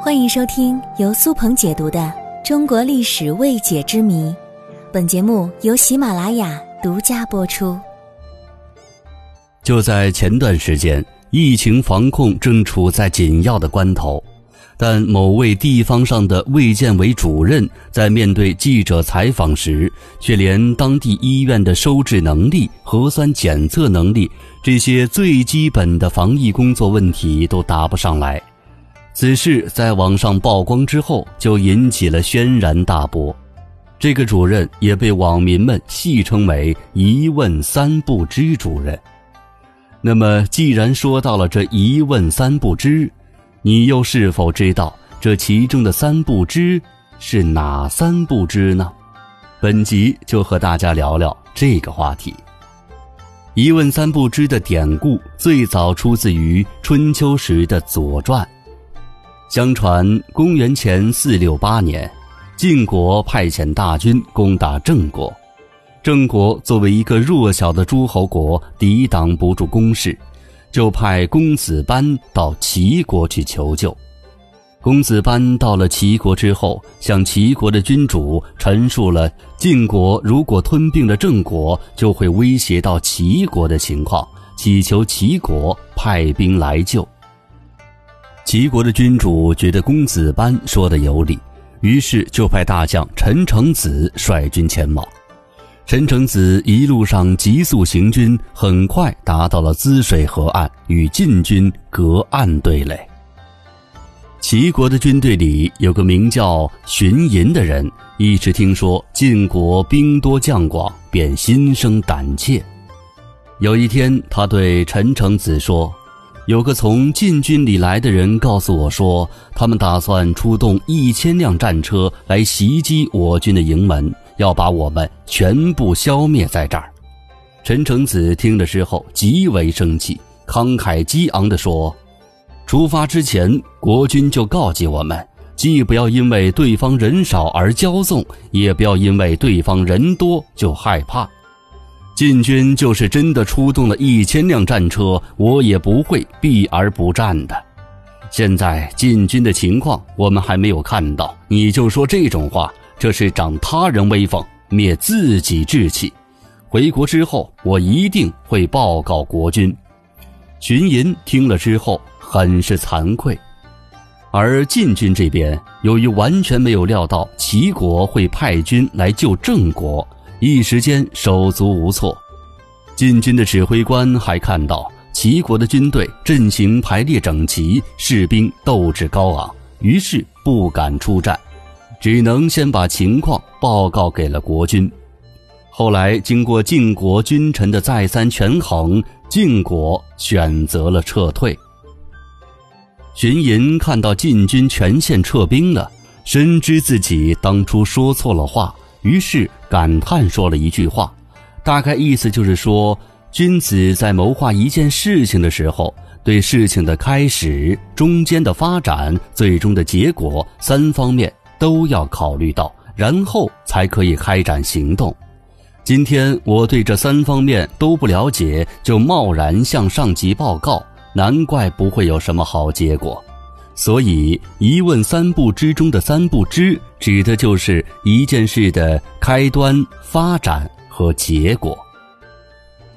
[0.00, 1.98] 欢迎收听由苏鹏解读的
[2.46, 4.22] 《中国历史未解之谜》，
[4.92, 7.78] 本节目由喜马拉雅独家播出。
[9.62, 14.22] 就在前段时间，疫情防控正处在紧要的关头，
[14.76, 24.30] 但某位地方上的卫健委主任在面对记者采访时，却连当地医院的收治能力、核酸检测能力
[24.62, 28.40] 这些最基本的防疫工作问题都答不上来。
[29.20, 33.34] 此事在网上曝光之后，就引起了轩然大波。
[33.98, 38.96] 这个主任也被网民们戏称为“一问三不知主任”。
[40.00, 43.10] 那么，既然说到了这一问三不知，
[43.60, 46.80] 你又是否知道这其中的三不知
[47.18, 48.88] 是哪三不知呢？
[49.60, 52.32] 本集就和大家聊聊这个话题。
[53.54, 58.44] 一问三不知的典故最早出自于春秋时的《左传》。
[59.48, 62.08] 相传，公元前四六八年，
[62.54, 65.32] 晋国派遣大军攻打郑国。
[66.02, 70.16] 郑国作为一个弱小的诸侯国，抵挡不住攻势，
[70.70, 72.04] 就派公子班
[72.34, 73.96] 到齐国去求救。
[74.82, 87.06] 公子班到了齐国之后，向齐国的君主陈述了晋国如果吞并了郑国，就会威胁到齐国的情况，祈求齐国派兵来救。
[88.48, 91.38] 齐国的君主觉得公子班说的有理，
[91.82, 95.06] 于是就派大将陈成子率军前往。
[95.84, 102.98] 陈成子一路上急速行军，很快达到了滋水河岸，与晋军隔岸对垒。
[104.40, 112.64] 齐国的军队里有个名叫荀寅的人，一直听说晋国兵多将广，便心生胆怯。
[113.60, 115.94] 有一天，他对陈成子说。
[116.48, 126.90] 有个从禁军里来的人告诉我说，他们打算出动一千辆战车来袭击我军的营门，要把我们全部消灭在这儿。
[127.62, 131.94] 陈成子听了之后极为生气，慷慨激昂地说
[132.66, 135.22] ：“出发之前，国君就告诫我们，
[135.54, 141.28] 既不要因为对方人少而骄纵，也不要因为对方人多就害怕。”
[142.18, 147.56] 晋军就是真的出动了一千辆战车，我也不会避而不战的。
[148.28, 156.12] 现在晋军的情况我们还没有看到，你就说这种话，这是长他人威风，灭自己志气。
[156.66, 159.72] 回国之后，我一定会报告国君。
[160.58, 163.38] 荀寅听了之后，很是惭愧。
[164.32, 170.04] 而晋军这边，由于完全没有料到齐国会派军来救郑国。
[170.40, 172.16] 一时间手足无措，
[172.94, 181.38] 晋军的指挥官还看到齐国的军队阵型排列整齐，士兵斗志高昂，于是不敢出战，
[182.00, 184.88] 只能先把情况报告给了国君。
[185.70, 191.58] 后来经过晋国君臣的再三权衡，晋国选择了撤退。
[193.14, 195.90] 荀寅看到晋军全线撤兵了，
[196.24, 198.72] 深知自己当初说错了话。
[199.02, 201.12] 于是感叹说了一句话，
[201.62, 202.98] 大概意思就是说，
[203.30, 205.94] 君子在谋划一件事情的时候，
[206.24, 215.14] 对事情的开始、中间的发展、最终的结果三方面都要考虑到，然后才可以开展行动。
[215.84, 220.84] 今天我对这三方面都不了解，就贸然向上级报告，
[221.14, 223.24] 难怪不会有什么好结果。
[223.78, 229.72] 所以，一问三不知中的三不知，指的就是一件事的开端、
[230.02, 231.78] 发展和结果。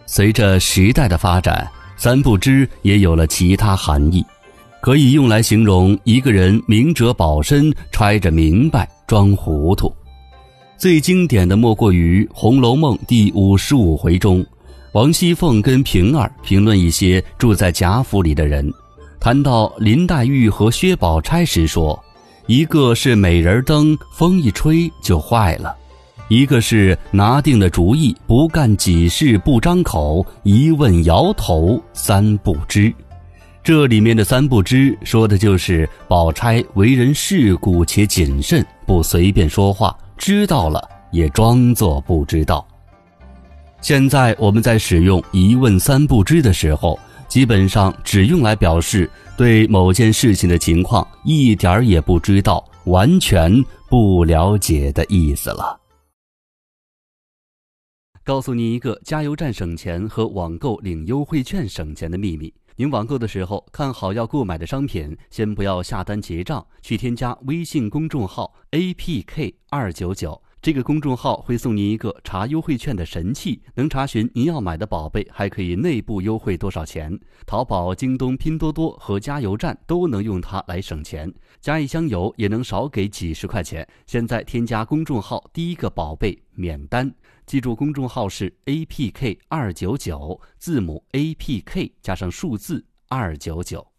[0.08, 4.26] 随着时代的发展，三不知也有了其他含义，
[4.82, 9.94] 可以用来形容一个人明哲保身、揣着明白装糊涂。
[10.80, 14.44] 最经典的莫过于《红楼梦》第五十五回中，
[14.94, 18.74] 王熙凤跟平儿评论一些住在贾府里的人。
[19.22, 21.98] 谈到林黛玉和薛宝钗时说
[22.48, 25.70] ：“一个是美人灯，风一吹就坏了；
[26.28, 32.92] 一个是拿定了主意，不干几事不张口，一问摇头三不知。”
[33.64, 40.82] 这里面的三不知，说的就是宝钗为人世故且谨慎，不随便说话，知道了
[41.12, 42.68] 也装作不知道。
[43.82, 47.00] 现在我们在使用“一问三不知”的时候。
[47.32, 53.50] 基本上只用来表示对某件事情的情况一点儿也不知道、完全
[53.90, 55.80] 不了解的意思了。
[58.22, 70.42] 告诉你一个加油站省钱和网购领优惠券省钱的秘密：您网购的时候看好要购买的商品，先不要下单结账，去添加微信公众号 apk 二九九。
[70.62, 77.20] 这个公众号会送您一个查优惠券的神器，能查询您要买的宝贝，还可以内部优惠多少钱。
[77.48, 83.88] 淘宝、京东、拼多多和加油站都能用它来省钱，加一箱油也能少给几十块钱。
[84.06, 87.12] 现在添加公众号，第一个宝贝免单。
[87.48, 93.88] 记住，公众号是 apk 二九九，字母 apk 加上数字二九九。